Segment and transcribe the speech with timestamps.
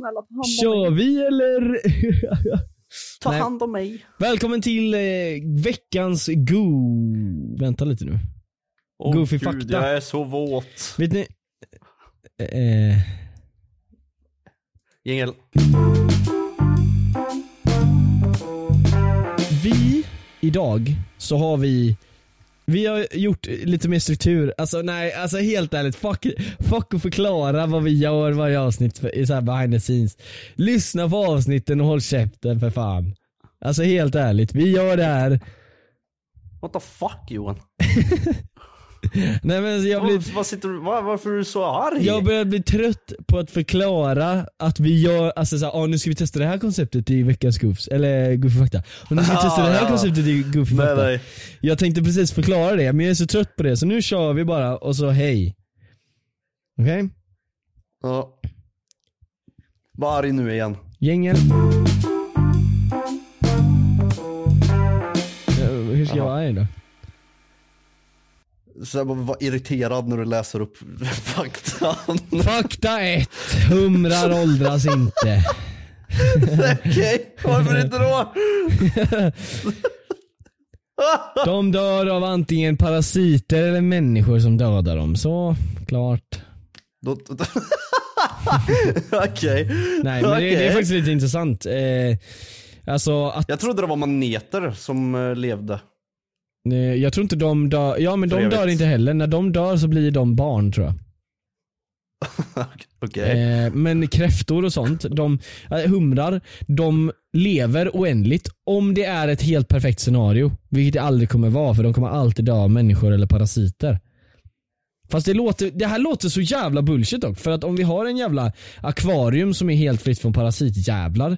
[0.00, 0.44] Snälla ta hand om
[0.84, 1.04] Kör mig.
[1.06, 1.80] vi eller?
[3.20, 3.40] Ta Nej.
[3.40, 4.04] hand om mig.
[4.18, 5.00] Välkommen till eh,
[5.64, 6.66] veckans Go...
[7.60, 8.18] Vänta lite nu.
[8.98, 9.72] Åh, Goofy Gud, fakta.
[9.72, 10.94] Jag är så våt.
[10.98, 11.26] Vet ni?
[12.38, 12.96] Eh,
[15.04, 15.32] Jingel.
[19.62, 20.04] vi,
[20.40, 21.96] idag, så har vi
[22.70, 26.26] vi har gjort lite mer struktur, alltså nej, alltså helt ärligt, fuck,
[26.58, 30.16] fuck att förklara vad vi gör varje avsnitt för, i så här behind the scenes.
[30.54, 33.14] Lyssna på avsnitten och håll käften för fan.
[33.64, 35.40] Alltså helt ärligt, vi gör det här.
[36.62, 37.56] What the fuck Johan?
[39.42, 42.06] Nej men jag blir, vad sitter var, varför är du så arg?
[42.06, 46.10] jag börjar bli trött på att förklara att vi gör, alltså såhär, ah, nu ska
[46.10, 48.82] vi testa det här konceptet i veckans Goofs, eller Goofy fakta.
[49.10, 49.88] Och nu ska vi testa det här Ja.
[49.88, 50.94] konceptet i Goofy fakta.
[50.94, 51.20] nej.
[51.60, 54.32] Jag tänkte precis förklara det, men jag är så trött på det så nu kör
[54.32, 55.56] vi bara och så hej.
[56.80, 57.08] Okej?
[58.02, 58.40] Ja.
[59.98, 60.76] Var arg nu igen.
[60.98, 61.36] Gängen.
[65.60, 66.66] Ja, Hur ska jag vara arg då?
[68.84, 70.76] Så var irriterad när du läser upp
[71.12, 72.18] faktan.
[72.42, 73.28] Fakta 1.
[73.70, 75.44] Humrar åldras inte.
[76.86, 78.32] Okej, varför inte då?
[81.44, 85.16] De dör av antingen parasiter eller människor som dödar dem.
[85.16, 86.40] Så, klart.
[89.12, 89.70] Okej.
[90.02, 91.66] Nej men det, det är faktiskt lite intressant.
[91.66, 91.72] Eh,
[92.86, 95.80] alltså att, Jag trodde det var maneter som eh, levde.
[96.72, 99.14] Eh, jag tror inte de dör, ja men de dör inte heller.
[99.14, 100.94] När de dör så blir de barn tror jag.
[103.02, 103.64] Okej.
[103.64, 105.38] Eh, men kräftor och sånt, de,
[105.70, 110.52] eh, humrar, de lever oändligt om det är ett helt perfekt scenario.
[110.68, 113.98] Vilket det aldrig kommer vara för de kommer alltid dö av människor eller parasiter.
[115.10, 117.38] Fast det, låter, det här låter så jävla bullshit dock.
[117.38, 121.36] För att om vi har en jävla akvarium som är helt fritt från parasitjävlar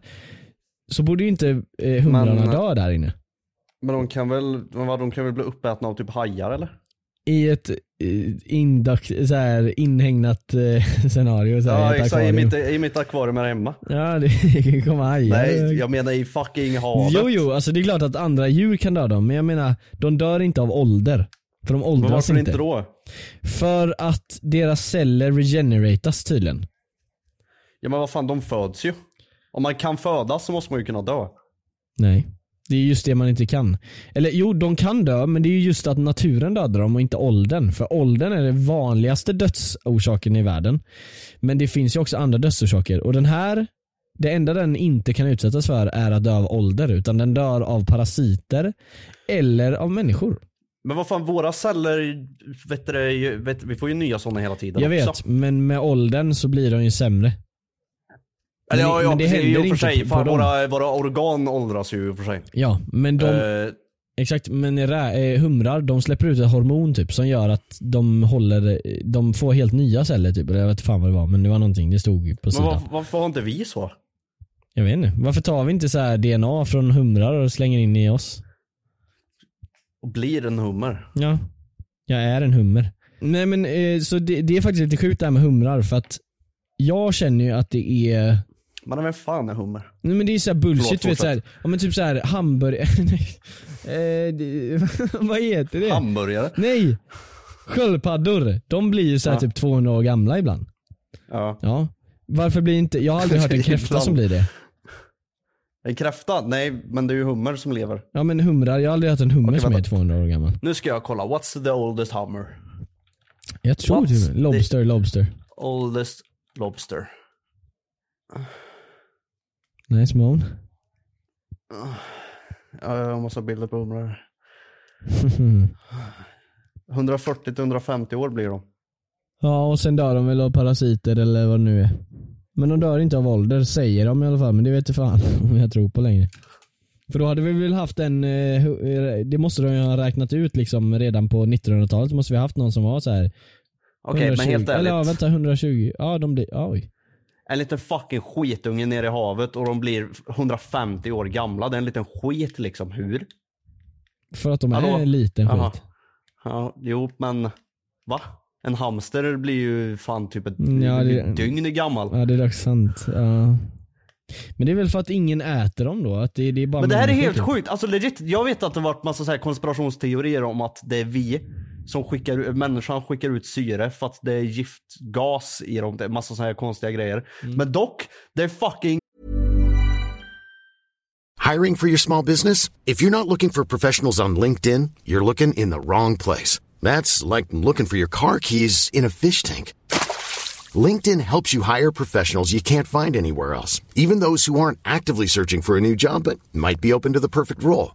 [0.92, 3.12] så borde ju inte eh, humrarna dö där inne.
[3.83, 6.79] Men de kan väl, men vad, de kan väl bli uppätna av typ hajar eller?
[7.25, 7.70] I ett
[8.45, 11.63] indock, så här, inhägnat eh, scenario.
[11.63, 13.75] Så här, Ja i exakt, i mitt, i mitt akvarium här hemma.
[13.89, 14.29] Ja det
[14.71, 15.37] kan komma hajar.
[15.37, 17.13] Nej, jag menar i fucking havet.
[17.15, 19.75] Jo jo, alltså det är klart att andra djur kan döda dem, men jag menar,
[19.92, 21.27] de dör inte av ålder.
[21.67, 22.51] För de Men åldras varför inte.
[22.51, 22.85] inte då?
[23.59, 26.67] För att deras celler regeneratas tydligen.
[27.81, 28.92] Ja men vad fan, de föds ju.
[29.53, 31.27] Om man kan födas så måste man ju kunna dö.
[31.98, 32.27] Nej.
[32.68, 33.77] Det är just det man inte kan.
[34.14, 37.00] Eller jo, de kan dö, men det är ju just att naturen dödar dem och
[37.00, 37.73] inte åldern.
[37.73, 40.80] För åldern är den vanligaste dödsorsaken i världen.
[41.40, 43.00] Men det finns ju också andra dödsorsaker.
[43.00, 43.67] Och den här,
[44.18, 46.92] det enda den inte kan utsättas för är att dö av ålder.
[46.92, 48.73] Utan den dör av parasiter
[49.29, 50.39] eller av människor.
[50.84, 52.27] Men vad fan, våra celler,
[52.68, 55.23] vet du, vet, vi får ju nya sådana hela tiden Jag också.
[55.23, 57.33] vet, men med åldern så blir de ju sämre.
[58.73, 60.07] Eller ja, Men- ja men det precis, händer i och för sig.
[60.07, 62.41] Fan, våra, våra organ åldras ju i och för sig.
[62.53, 63.73] Ja, men de, Eh,
[64.21, 68.23] exakt, men rä, eh, humrar de släpper ut ett hormon typ som gör att de
[68.23, 70.51] håller, de får helt nya celler typ.
[70.51, 72.53] Jag vet inte fan vad det var men det var någonting, det stod på men
[72.53, 72.67] sidan.
[72.67, 73.93] var, varför har inte vi så?
[74.75, 77.97] Jag vet inte, varför tar vi inte så här DNA från humrar och slänger in
[77.97, 78.43] i oss?
[80.03, 81.07] Och blir en hummer?
[81.15, 81.39] Ja,
[82.07, 82.93] jag är en hummer.
[83.21, 85.97] Nej men eh, så det, det är faktiskt lite sjukt det här med humrar för
[85.97, 86.19] att
[86.77, 88.39] jag känner ju att det är
[88.87, 89.83] Men vem fan är hummer?
[90.01, 92.83] Nej men det är såhär bullshit, Förlåt, du vet såhär, ja men typ såhär hamburgare,
[93.85, 94.77] eh, det,
[95.20, 95.91] vad heter det?
[95.91, 96.51] Hamburgare?
[96.57, 96.97] Nej!
[97.67, 99.41] Sköldpaddor, de blir ju såhär Ja.
[99.41, 100.67] typ 200 år gamla ibland.
[101.31, 101.59] Ja.
[101.63, 101.89] Ja.
[102.27, 104.45] Varför blir inte, jag har aldrig hört en kräfta som blir det.
[105.85, 106.41] En kräfta?
[106.47, 108.03] Nej, men det är ju hummer som lever.
[108.13, 109.89] Ja men humrar, jag har aldrig hört en hummer Okej, som är vänta.
[109.89, 110.51] 200 år gammal.
[110.63, 112.59] Nu ska jag kolla, what's the oldest hummer?
[113.63, 115.27] Jag tror What's typ Lobster, Lobster.
[115.57, 116.21] Oldest
[116.59, 117.09] lobster.
[119.92, 120.45] Nice moan.
[122.80, 124.29] Ja, jag måste ha bilder på humrar.
[126.92, 128.62] 140-150 år blir de.
[129.41, 131.91] ja och sen dör de väl av parasiter eller vad det nu är.
[132.55, 134.53] Men de dör inte av ålder, säger de i alla fall.
[134.55, 136.29] Men det vet jag fan om jag tror på längre.
[137.12, 140.33] För då hade vi väl haft en, eh, eh, det måste de ju ha räknat
[140.33, 142.11] ut liksom redan på 1900-talet.
[142.11, 143.31] Så måste vi ha haft någon som var så här.
[144.09, 145.09] Okej, men helt Eller ja, ärligt.
[145.09, 145.93] vänta 120.
[145.99, 146.91] Ja de blir, oj.
[147.53, 151.69] En liten fucking skitunge nere i havet och de blir 150 år gamla.
[151.69, 152.91] Det är en liten skit liksom.
[152.91, 153.27] Hur?
[154.35, 154.97] För att de är Hallå?
[154.99, 155.83] en liten skit.
[156.45, 157.43] Ja, jo men
[158.07, 158.21] va?
[158.67, 162.09] En hamster blir ju fan typ ett Mm, ja, det- dygn gammal.
[162.13, 163.05] Ja det är dock sant.
[163.07, 163.57] Ja.
[164.57, 166.17] Men det är väl för att ingen äter dem då?
[166.17, 167.45] Att det, det är bara Men det här är helt typ.
[167.45, 167.69] sjukt.
[167.69, 171.05] Alltså legit, jag vet att det varit massa så här konspirationsteorier om att det är
[171.05, 171.41] vi
[171.87, 175.96] som skickar, människan skickar ut syre för att det är giftgas i dem.
[175.96, 177.29] Det är massa sådana här konstiga grejer.
[177.43, 178.99] Men dock, det är fucking
[181.52, 182.70] Hiring for your small business?
[182.87, 186.61] If you're not looking for professionals on LinkedIn, you're looking in the wrong place.
[186.81, 189.75] That's like looking for your car keys in a fish tank.
[190.75, 195.26] LinkedIn helps you hire professionals you can't find anywhere else, even those who aren't actively
[195.26, 197.94] searching for a new job but might be open to the perfect role.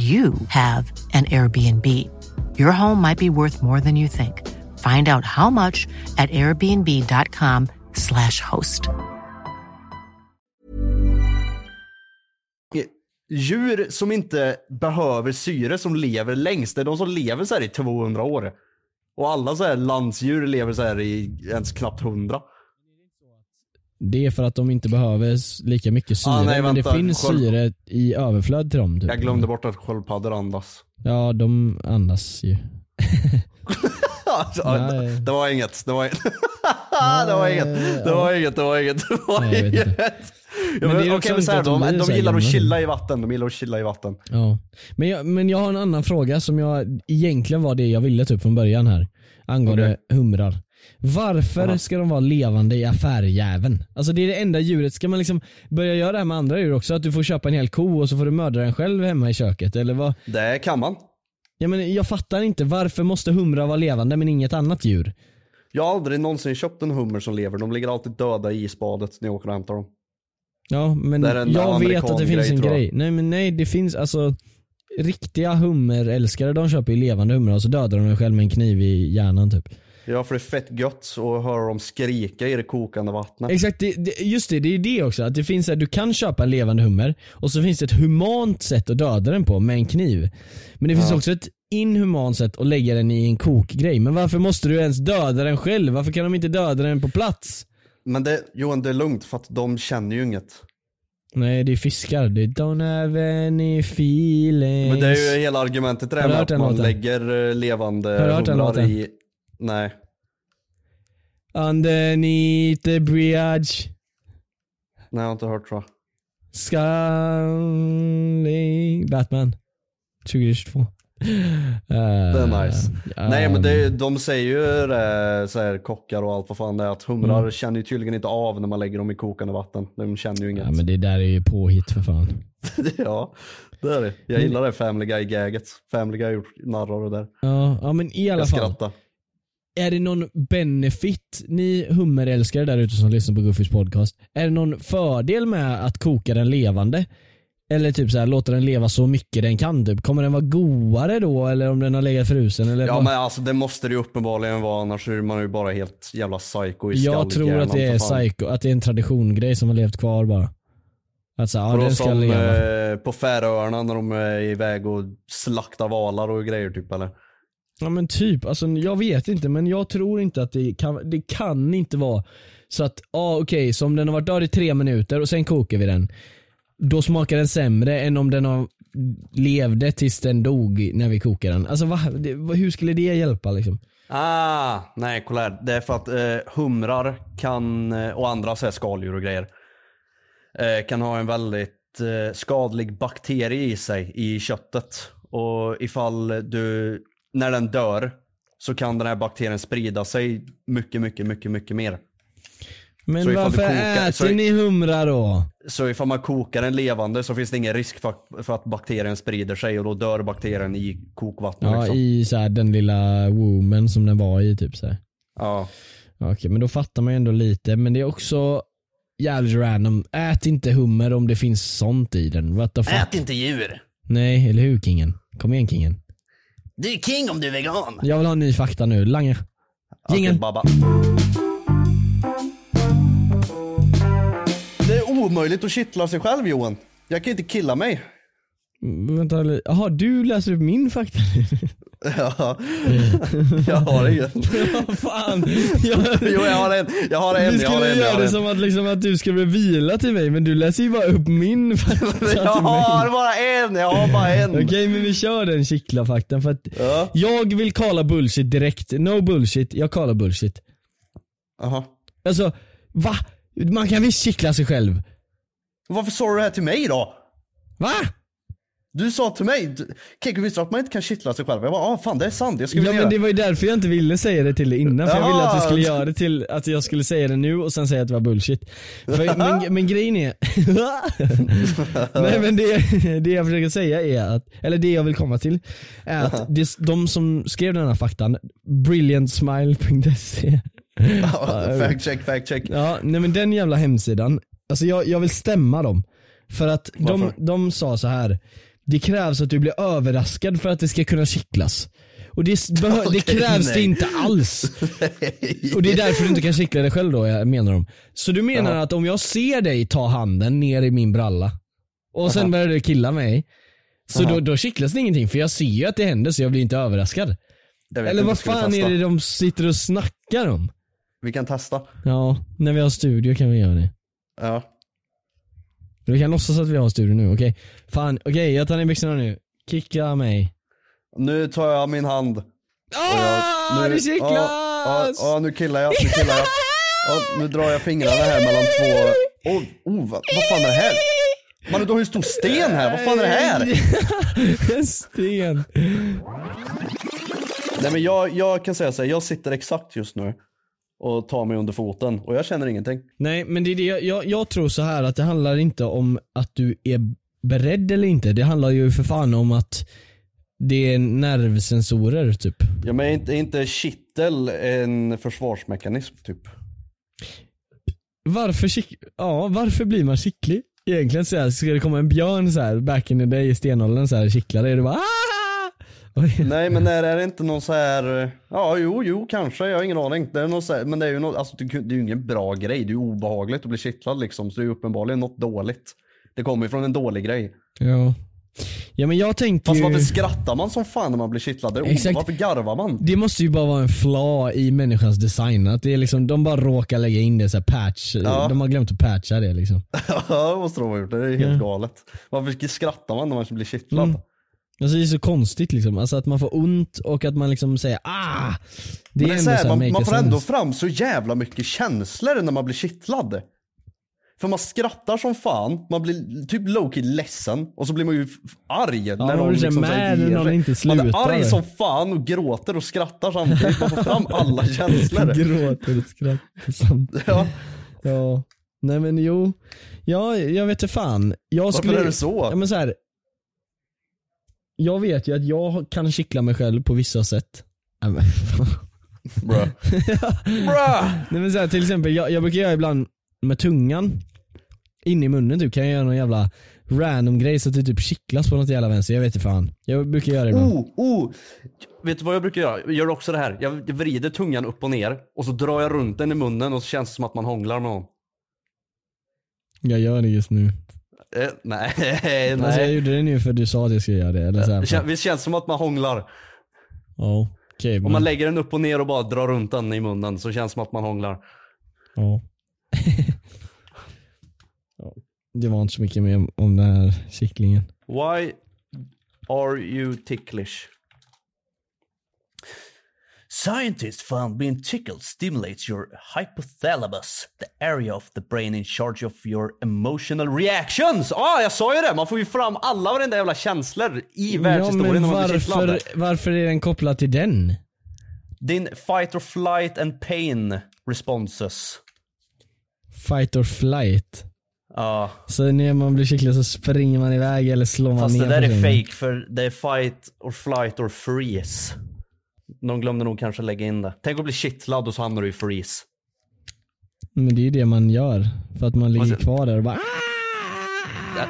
[0.00, 1.86] you have an Airbnb.
[2.58, 4.48] Your home might be worth more than you think.
[4.78, 5.86] Find out how much
[6.16, 8.88] at airbnb.com/slash host.
[13.30, 16.76] djur som inte behöver syre som lever längst.
[16.76, 18.52] Det är de som lever så här i 200 år.
[19.16, 22.40] Och alla så här landsdjur lever så här i ens knappt 100.
[24.00, 26.32] Det är för att de inte behöver lika mycket syre.
[26.34, 29.00] Ah, nej, men det finns Sköld- syre i överflöd till dem.
[29.00, 29.10] Typ.
[29.10, 30.78] Jag glömde bort att sköldpaddor andas.
[31.04, 32.56] Ja, de andas ju.
[34.38, 35.20] Alltså, Nej.
[35.20, 35.82] det var inget.
[35.86, 36.22] Det var inget.
[37.26, 38.04] det var inget.
[38.04, 38.56] Det var inget.
[38.56, 38.98] Det var inget.
[39.08, 39.98] Det var Nej, inget.
[40.80, 42.86] Men men det är också men så här, de de, de gillar att chilla i
[42.86, 43.20] vatten.
[43.20, 44.16] De gillar att chilla i vatten.
[44.30, 44.58] Ja.
[44.96, 48.22] Men, jag, men jag har en annan fråga som jag egentligen var det jag ville
[48.22, 49.08] upp från början här.
[49.46, 50.58] Angående humrar.
[50.98, 51.78] Varför Aha.
[51.78, 53.84] ska de vara levande i affärjäveln?
[53.94, 54.94] Alltså det är det enda djuret.
[54.94, 56.94] Ska man liksom börja göra det här med andra djur också?
[56.94, 59.30] Att du får köpa en hel ko och så får du mörda den själv hemma
[59.30, 59.76] i köket?
[59.76, 60.14] Eller vad?
[60.26, 60.96] Det kan man.
[61.58, 62.64] Ja, men jag fattar inte.
[62.64, 65.12] Varför måste humrar vara levande men inget annat djur?
[65.72, 67.58] Jag har aldrig någonsin köpt en hummer som lever.
[67.58, 69.86] De ligger alltid döda i isbadet när jag åker och hämtar dem.
[70.70, 72.90] Ja men jag vet att det finns amerikan-grej, en grej.
[72.92, 74.34] Nej men nej det finns alltså
[74.98, 78.50] Riktiga hummerälskare de köper ju levande humrar och så dödar de den själv med en
[78.50, 79.68] kniv i hjärnan typ.
[80.04, 83.50] Ja för det är fett gött att höra dem skrika i det kokande vattnet.
[83.50, 85.22] Exakt, det, det, just det, det är det också.
[85.22, 87.92] Att det finns här, du kan köpa en levande hummer och så finns det ett
[87.92, 90.30] humant sätt att döda den på med en kniv.
[90.74, 94.00] Men det finns också ett inhumant sätt att lägga den i en kokgrej.
[94.00, 95.92] Men varför måste du ens döda den själv?
[95.92, 97.66] Varför kan de inte döda den på plats?
[98.04, 100.62] Men det, Johan det är lugnt för att de känner ju inget.
[101.34, 104.90] Nej det är fiskar, det don't have any feelings.
[104.90, 106.76] Men det är ju hela argumentet det där med att man låten?
[106.76, 108.90] lägger eh, levande låten?
[108.90, 109.06] i...
[109.60, 109.92] Nej.
[111.54, 113.90] Underneath the bridge
[115.10, 115.90] Nej jag har inte hört tror jag.
[117.70, 119.56] Scully Batman
[120.32, 120.86] 2022
[121.86, 122.90] Det är nice.
[123.16, 126.76] Nej men Um, det, de säger ju det, så här, kockar och allt vad fan
[126.76, 129.52] det är att humrar känner ju tydligen inte av när man lägger dem i kokande
[129.54, 129.86] vatten.
[129.96, 130.64] De känner ju inget.
[130.64, 132.28] Ja men det där är ju påhitt för fan.
[132.98, 133.34] ja,
[133.80, 134.12] det är det.
[134.26, 135.62] Jag gillar det Family Guy-gaget.
[135.90, 137.26] Family Guy har gjort narr av det där.
[137.42, 138.58] Ja, ja men i alla Jag fall.
[138.60, 138.90] skrattar.
[139.80, 144.50] Är det någon benefit, ni hummerälskare där ute som lyssnar på Guffys podcast, är det
[144.50, 147.06] någon fördel med att koka den levande?
[147.72, 150.02] Eller typ så här, låta den leva så mycket den kan typ.
[150.02, 152.68] Kommer den vara godare då eller om den har legat frusen?
[152.68, 153.04] Eller Ja vad?
[153.04, 156.38] men alltså det måste det ju uppenbarligen vara annars är man ju bara helt jävla
[156.38, 159.76] psycho i Jag tror att det är psycho, att det är en traditiongrej som har
[159.76, 160.50] levt kvar bara.
[161.38, 162.90] Att så, här, ja, den ska som leva.
[162.90, 167.08] eh, på Färöarna när de är iväg och slaktar valar och grejer typ eller?
[167.80, 171.20] Ja men typ, alltså jag vet inte men jag tror inte att det kan, det
[171.26, 172.24] kan inte vara
[172.68, 175.28] så att, ja ah, okej, så om den har varit död i tre minuter och
[175.28, 176.08] sen kokar vi den.
[176.78, 178.68] Då smakar den sämre än om den har
[179.32, 181.66] levde tills den dog när vi kokade den.
[181.66, 183.78] Alltså va, det, va, hur skulle det hjälpa liksom?
[184.08, 185.58] Ah, nej kolla här.
[185.62, 189.46] Det är för att eh, humrar kan, eh, och andra så här skaldjur och grejer,
[190.58, 195.12] eh, kan ha en väldigt eh, skadlig bakterie i sig i köttet.
[195.30, 196.98] Och ifall du,
[197.32, 198.10] när den dör,
[198.58, 201.98] så kan den här bakterien sprida sig mycket, mycket, mycket, mycket mer.
[203.04, 205.44] Men Så varför kokar- äter så- ni humrar då?
[205.68, 209.16] Så ifall man kokar den levande så finns det ingen risk för, för att bakterien
[209.16, 211.70] sprider sig och då dör bakterien i kokvattnet.
[211.72, 211.96] Ja liksom.
[211.96, 214.96] i så här, den lilla womben som den var i typ så här.
[215.38, 215.68] ja.
[216.18, 218.62] Ja, Okej men då fattar man ju ändå lite men det är också
[219.18, 220.04] jävligt random.
[220.12, 222.56] Ät inte hummer om det finns sånt i den.
[222.56, 222.94] What the fuck?
[222.94, 223.82] Ät inte djur.
[224.08, 225.14] Nej, eller hur kingen?
[225.38, 226.00] Kom igen kingen.
[226.82, 228.00] Du är king om du är vegan.
[228.02, 229.04] Jag vill ha ny fakta nu.
[229.04, 229.36] Lange.
[230.12, 230.36] Jingeln.
[230.36, 230.62] Okej, Babba.
[234.88, 236.76] Det är omöjligt att kittla sig själv Johan.
[237.08, 238.00] Jag kan inte killa mig.
[238.82, 241.18] Mm, Vänta Jaha, du läser upp min fakta
[242.04, 242.56] Ja,
[243.66, 244.30] jag har ingen.
[244.86, 245.44] Vad fan.
[245.84, 247.98] Jag, Jo jag har en, jag har en, vi jag har skulle en.
[247.98, 248.30] Jag göra har det en.
[248.30, 251.28] som att, liksom, att du skulle vila till mig men du läser ju bara upp
[251.28, 254.64] min fakta Jag har bara en, jag har bara en.
[254.64, 257.08] Okej men vi kör den kittla-faktan för att Ja.
[257.14, 258.92] jag vill kalla bullshit direkt.
[258.92, 260.60] No bullshit, jag kallar bullshit.
[261.62, 261.84] Aha.
[262.24, 262.52] Alltså,
[262.92, 263.16] va?
[263.72, 265.02] Man kan visst kittla sig själv.
[265.88, 267.14] Varför sa du det här till mig då?
[267.78, 267.92] Va?
[268.92, 269.76] Du sa till mig,
[270.24, 271.62] Kekko visste att man inte kan kittla sig själv?
[271.62, 273.32] Jag bara, ah fan det är sant, jag skulle Ja vilja men det var ju
[273.32, 275.60] därför jag inte ville säga det till dig innan, för jag ville att Jaha.
[275.60, 278.14] skulle göra det till, att jag skulle säga det nu och sen säga att det
[278.14, 278.70] var bullshit.
[279.06, 280.34] För, men, men grejen är,
[282.22, 285.58] nej men det, det jag försöker säga är att, eller det jag vill komma till,
[286.04, 288.36] är att det, de som skrev den här faktan,
[288.84, 290.60] brilliantsmile.se
[291.78, 292.64] fact check, fact check.
[292.68, 296.02] Ja, nej men den jävla hemsidan, alltså jag, jag vill stämma dem.
[296.52, 298.38] För att de, de sa så här.
[298.90, 301.88] Det krävs att du blir överraskad för att det ska kunna kittlas.
[302.30, 303.84] Och det, behö- det krävs det nej.
[303.84, 304.64] inte alls.
[305.74, 307.86] Och det är därför du inte kan kittla dig själv då, jag menar de.
[308.14, 311.52] Så du menar att om jag ser dig ta handen ner i min bralla
[312.14, 313.44] och sen börjar du killa mig,
[314.10, 316.50] så då, då kittlas det ingenting för jag ser ju att det händer så jag
[316.50, 317.36] blir inte överraskad.
[317.96, 320.72] Eller vad fan är det de sitter och snackar om?
[321.22, 321.82] Vi kan testa.
[322.04, 323.90] Ja, när vi har studio kan vi göra det.
[324.40, 324.62] Ja.
[326.12, 327.56] Vi kan låtsas att vi har studio nu, okej?
[327.88, 329.38] Fan, okej jag tar ner byxorna nu.
[329.70, 330.54] Kicka mig.
[331.16, 332.38] Nu tar jag min hand.
[332.38, 332.44] och
[332.96, 334.30] Ah, jag, det kittlas!
[334.32, 336.46] Ja, ja, ja, nu killar jag, nu killar jag.
[337.08, 339.10] Ja, nu drar jag fingrarna här mellan två.
[339.50, 340.92] Oh, oh vad, vad fan är det här?
[341.72, 343.80] Man, du har ju en stor sten här, vad fan är det här?
[344.76, 345.64] En sten.
[347.82, 350.34] Nej men jag, jag kan säga så här, jag sitter exakt just nu
[351.00, 353.00] och tar mig under foten och jag känner ingenting.
[353.16, 356.18] Nej men det är det, jag, jag tror så här att det handlar inte om
[356.34, 357.00] att du är
[357.42, 358.32] beredd eller inte.
[358.32, 359.88] Det handlar ju för fan om att
[360.58, 362.56] det är nervsensorer typ.
[362.84, 366.38] Ja men är inte, är inte kittel en försvarsmekanism typ?
[368.28, 368.70] Varför,
[369.18, 370.62] ja, varför blir man kittlig?
[370.86, 373.54] Egentligen så här, ska det komma en björn så här back in the day i
[373.54, 375.39] stenåldern så här kittlar dig och du bara "Ah!"
[376.48, 379.84] Nej men är det inte någon så här, eh, ja jo jo kanske, jag har
[379.84, 380.28] ingen aning.
[380.32, 382.02] Det är någon så här, men det är ju något, alltså, det, det är ju
[382.02, 384.50] ingen bra grej, det är ju obehagligt att bli kittlad liksom.
[384.50, 385.92] Så det är ju uppenbarligen något dåligt.
[386.34, 387.52] Det kommer ju från en dålig grej.
[387.78, 388.14] Ja.
[388.94, 389.82] Ja men jag tänker Fast ju...
[389.82, 391.86] varför skrattar man som fan när man blir kittlad?
[391.86, 392.14] Exakt.
[392.14, 392.98] Varför garvar man?
[393.00, 395.66] Det måste ju bara vara en flaw i människans design.
[395.66, 398.14] Att det är liksom, de bara råkar lägga in det så patch.
[398.14, 398.48] Ja.
[398.48, 399.82] De har glömt att patcha det liksom.
[400.28, 401.92] Ja det måste de ha gjort, det är helt galet.
[402.30, 404.08] Varför skrattar man när man blir kittlad?
[404.08, 404.20] Mm.
[404.80, 405.98] Alltså det är så konstigt liksom.
[405.98, 408.54] Alltså att man får ont och att man liksom säger ah.
[409.12, 412.42] Det är det är så här, man, man får ändå fram så jävla mycket känslor
[412.42, 413.42] när man blir kittlad.
[414.40, 418.28] För man skrattar som fan, man blir typ low-key ledsen och så blir man ju
[418.68, 421.30] arg när man någon liksom mad när någon inte Man är slutar.
[421.30, 423.80] arg som fan och gråter och skrattar samtidigt.
[423.80, 425.34] Man får fram alla känslor.
[425.34, 427.26] Gråter och skrattar samtidigt.
[427.26, 427.46] Ja,
[428.02, 428.42] Ja.
[428.82, 429.52] Nej men jo.
[430.04, 431.34] Ja, jag vet inte fan.
[431.48, 432.00] Jag varför skulle...
[432.00, 432.48] är det så?
[432.50, 432.94] Ja, men så här.
[434.82, 437.64] Jag vet ju att jag kan kittla mig själv på vissa sätt.
[438.00, 438.22] Ja, men.
[439.42, 439.68] Bruh.
[440.44, 441.12] Bruh.
[441.30, 443.06] Nej men så här, till exempel, jag, jag brukar göra ibland
[443.42, 444.12] med tungan
[445.04, 446.50] in i munnen typ, kan jag göra någon jävla
[446.88, 449.72] random grej så att det typ kittlas på något jävla vänster, jag vet inte fan.
[449.84, 450.72] Jag brukar göra det ibland.
[450.72, 451.30] Oh, oh.
[452.02, 452.80] Vet du vad jag brukar göra?
[452.80, 453.58] Jag gör också det här.
[453.60, 456.72] Jag jag vrider tungan upp och ner och så drar jag runt den i munnen
[456.72, 458.04] och så känns det som att man hånglar med någon.
[459.80, 460.72] Jag gör det just nu.
[461.36, 462.52] Eh, nej, nej.
[462.52, 464.42] Alltså jag gjorde det nu för du sa att jag skulle göra det.
[464.42, 466.30] Eller så här, Det kän- Visst känns det som att man hånglar?
[467.16, 467.96] Ja, okej.
[467.96, 470.38] Om men- man lägger den upp och ner och bara drar runt den i munnen
[470.38, 471.38] så känns det som att man hånglar.
[472.14, 472.40] Ja.
[474.98, 475.14] ja.
[475.54, 477.82] Det var inte så mycket mer om den här kycklingen.
[478.08, 478.52] Why
[479.48, 480.88] are you ticklish?
[483.52, 489.32] Scientists found being tickled stimulates your hypothalamus, the area of the brain in charge of
[489.46, 491.32] your emotional reactions.
[491.32, 492.14] ah, jag sa ju det!
[492.14, 495.88] Man får ju fram alla varenda jävla känslor i Ja världshistorien men man blir kittlad.
[495.88, 497.74] varför, varför är den kopplad till den?
[498.60, 500.80] Din fight or flight and pain
[501.10, 501.98] responses.
[503.28, 504.44] Fight or flight.
[504.96, 508.46] Ja, Så när man blir kyckling så springer man iväg eller slår man fast ner
[508.46, 511.94] det där är fake för det är fight or flight or freeze.
[512.80, 514.14] De glömde nog kanske lägga in det.
[514.22, 516.02] Tänk att bli kittlad och så hamnar du i freeze.
[517.34, 518.48] Men det är ju det man gör.
[518.78, 519.98] För att man ligger Vad- kvar där och bara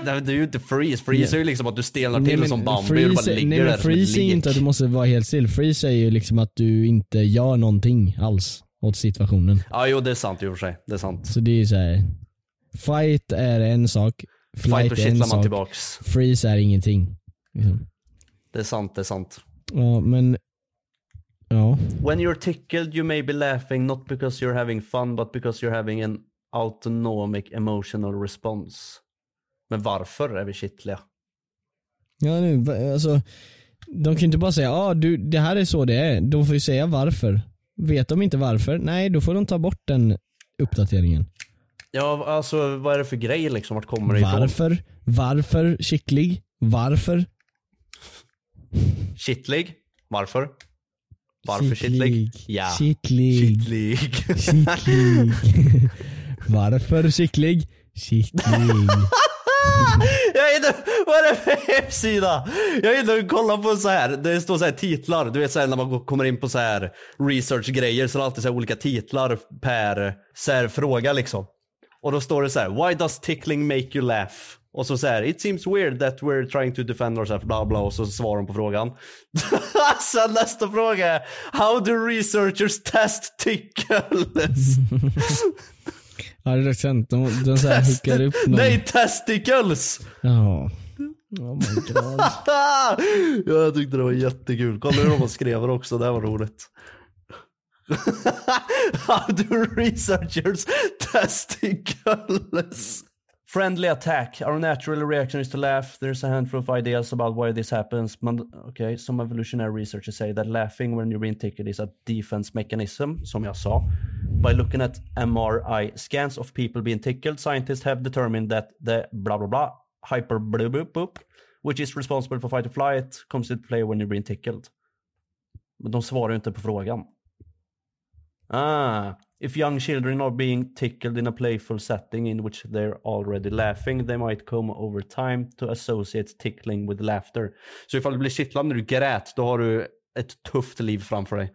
[0.05, 2.39] Det, det, är ju inte freeze, freeze är ju liksom att du stelnar Nej, till
[2.41, 4.33] men som Bambi och bara freeze- ligger nej, där men ett freeze är lik.
[4.33, 5.49] inte att du måste vara helt still.
[5.49, 9.63] Freeze är ju liksom att du inte gör någonting alls åt situationen.
[9.71, 11.27] Ja jo det är sant i och för sig, det är sant.
[11.27, 12.03] Så det är så här.
[12.79, 14.25] Fight är en sak,
[14.57, 15.99] flight Fight och är en sak, tillbaks.
[16.03, 17.17] freeze är ingenting.
[17.55, 17.87] Liksom.
[18.53, 19.41] Det är sant, det är sant.
[19.73, 20.37] Ja men,
[21.51, 21.79] ja.
[22.03, 25.77] When you're tickled you may be laughing not because you're having fun but because you're
[25.77, 26.19] having an
[26.53, 28.77] autonomic emotional response.
[29.71, 31.01] Men varför är vi kittliga?
[32.19, 33.21] Ja nu, alltså.
[33.87, 36.21] De kan ju inte bara säga ah, du det här är så det är.
[36.21, 37.41] De får ju säga varför.
[37.77, 40.17] Vet de inte varför, nej då får de ta bort den
[40.63, 41.27] uppdateringen.
[41.91, 43.75] Ja alltså vad är det för grej liksom?
[43.75, 44.41] Vart kommer det ifrån?
[44.41, 44.83] Varför?
[45.05, 46.43] Varför kittlig?
[46.59, 47.25] Varför?
[49.17, 49.75] Kittlig?
[50.09, 50.49] Varför?
[51.47, 52.31] Varför kittlig?
[52.47, 52.71] Ja.
[52.79, 53.41] Kittlig.
[53.57, 53.99] Kittlig.
[54.39, 55.33] Kittlig.
[56.49, 57.69] Varför kittlig?
[57.95, 58.89] Kittlig.
[60.35, 60.75] Jag inne,
[61.07, 62.49] vad är det för hemsida?
[62.83, 64.09] Jag är inne och kollar på så här.
[64.09, 66.59] det står så här titlar, du vet så här, när man kommer in på så
[66.59, 66.91] här
[67.29, 71.47] research-grejer så är det alltid så här olika titlar per så här fråga liksom.
[72.03, 74.33] Och då står det så här: why does tickling make you laugh?
[74.73, 77.93] Och så säger it seems weird that we're trying to defend ourselves, bla bla, och
[77.93, 78.91] så svarar de på frågan.
[80.13, 81.21] Sen nästa fråga är,
[81.53, 84.29] how do researchers test tickles?
[86.43, 87.11] Ja det är sant.
[87.11, 88.57] De, de så här hookar upp någon.
[88.57, 90.01] Nej, testicles!
[90.23, 90.71] Ja.
[91.41, 92.21] Oh my god.
[93.57, 94.79] jag tyckte det var jättekul.
[94.81, 96.67] Kolla hur de skrev det också, det här var roligt.
[99.07, 100.67] How do researchers
[101.13, 103.05] testicles?
[103.51, 104.41] Friendly attack.
[104.47, 105.99] Our natural reaction is to laugh.
[105.99, 108.17] There's a handful of ideas about why this happens.
[108.23, 112.55] Man, okay, some evolutionary researchers say that laughing when you're being tickled is a defense
[112.55, 113.81] mechanism, som jag sa.
[114.41, 119.37] By looking at MRI scans of people being tickled, scientists have determined that the blah
[119.37, 119.73] blah blah
[120.05, 121.09] hyper blah, blah, blah,
[121.63, 124.69] which is responsible for fight or flight comes into play when you're being tickled.
[125.83, 127.05] Men de svarar ju inte på frågan.
[128.49, 133.51] Ah, if young children are being tickled in a playful setting in which they're already
[133.51, 137.51] laughing, they might come over time to associate tickling with laughter.
[137.87, 139.87] Så ifall du blir kittlad när du grät, då har du
[140.19, 141.53] ett tufft liv framför dig.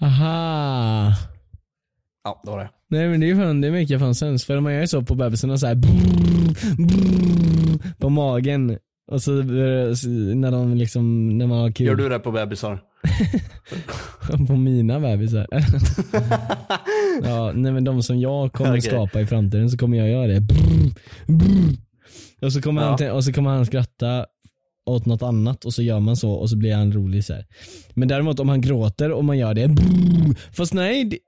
[0.00, 1.12] Aha.
[2.24, 2.70] Ja, det var det.
[2.90, 4.44] Nej men det är fan, det make fan sens.
[4.44, 8.78] För man gör ju så på bebisen och så här brrr, brrr, på magen.
[9.08, 9.46] Och så eh,
[10.34, 11.86] när de liksom, när man har kul.
[11.86, 12.80] Gör du det på bebisar?
[14.46, 15.46] På mina bebisar.
[17.22, 18.80] ja, nej men de som jag kommer Okej.
[18.80, 20.40] skapa i framtiden så kommer jag göra det.
[20.40, 20.92] Brrr,
[21.26, 21.76] brrr.
[22.42, 22.96] Och, så kommer Ja.
[23.00, 24.26] han, och så kommer han skratta
[24.86, 27.46] åt något annat och så gör man så och så blir han rolig så här.
[27.94, 29.68] Men däremot om han gråter och man gör det.
[29.68, 30.34] Brrr.
[30.52, 31.18] Fast nej,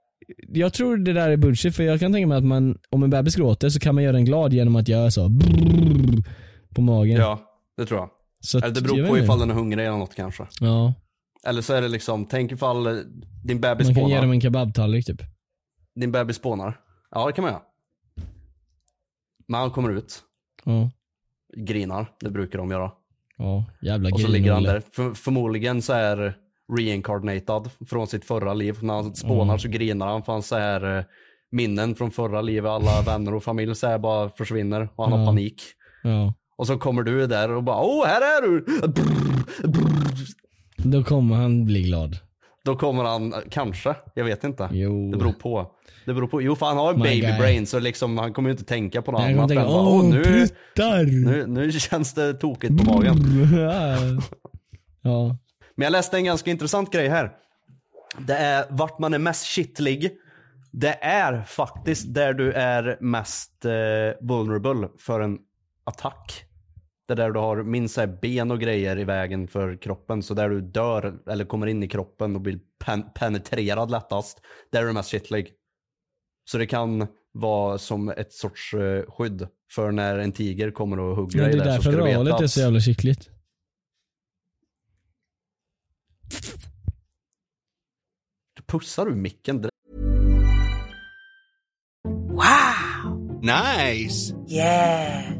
[0.49, 3.11] jag tror det där är bullshit för jag kan tänka mig att man, om en
[3.11, 5.29] bebis gråter så kan man göra den glad genom att göra så.
[5.29, 6.25] Brrr,
[6.75, 7.17] på magen.
[7.17, 7.41] Ja,
[7.81, 8.11] det tror jag.
[8.41, 10.47] Så Eller det beror på ifall den är hungrig eller något kanske.
[10.61, 10.95] Ja,
[11.47, 12.93] Eller så är det liksom, tänk ifall eh,
[13.45, 14.23] din bebis man kan ge spånar.
[14.23, 15.21] dem en kebabtallrik typ.
[15.95, 16.81] Din bebis spånar.
[17.11, 17.63] Ja, det kan man göra.
[19.49, 20.23] Men han kommer ut,
[20.65, 20.91] Ja,
[21.57, 22.93] grinar, det brukar de göra.
[23.37, 26.35] ja jävla Och så ligger han där, för, förmodligen så är
[26.77, 28.79] reincarnated från sitt förra liv.
[28.83, 31.05] När han spånar så grinar han för han så här eh,
[31.51, 35.21] minnen från förra livet, alla vänner och familj så här bara försvinner och han har
[35.21, 35.27] Ja.
[35.27, 35.63] panik.
[36.03, 36.35] Ja.
[36.61, 38.61] Och så kommer du där och bara åh här är du!
[38.61, 40.27] Brrr, brrr.
[40.77, 42.17] Då kommer han bli glad.
[42.65, 44.69] Då kommer han, kanske, jag vet inte.
[44.73, 45.11] Jo.
[45.11, 45.71] Det beror på.
[46.07, 46.43] Det beror på.
[46.43, 47.39] Jo för han har en My baby guy.
[47.39, 49.49] brain så liksom han kommer ju inte tänka på något annat.
[49.49, 50.47] tänka, än bara, åh, åh nu,
[51.07, 53.17] nu, nu känns det tokigt på magen.
[55.03, 55.37] ja.
[55.75, 57.31] Men jag läste en ganska intressant grej här.
[58.19, 60.11] Det är vart man är mest kittlig.
[60.73, 65.39] Det är faktiskt där du är mest eh, vulnerable för en
[65.85, 66.47] attack.
[67.11, 70.23] Det är där du har minst så här ben och grejer i vägen för kroppen.
[70.23, 74.41] Så där du dör eller kommer in i kroppen och blir pen- penetrerad lättast.
[74.73, 75.53] Där är du mest kittlig.
[76.51, 81.17] Så det kan vara som ett sorts eh, skydd för när en tiger kommer och
[81.17, 81.77] hugger dig det är där.
[81.77, 83.31] Så ska därför ralet är att- så jävla kittligt.
[88.67, 89.69] Pussar du micken?
[93.43, 94.35] Nice.
[94.49, 95.40] Yeah.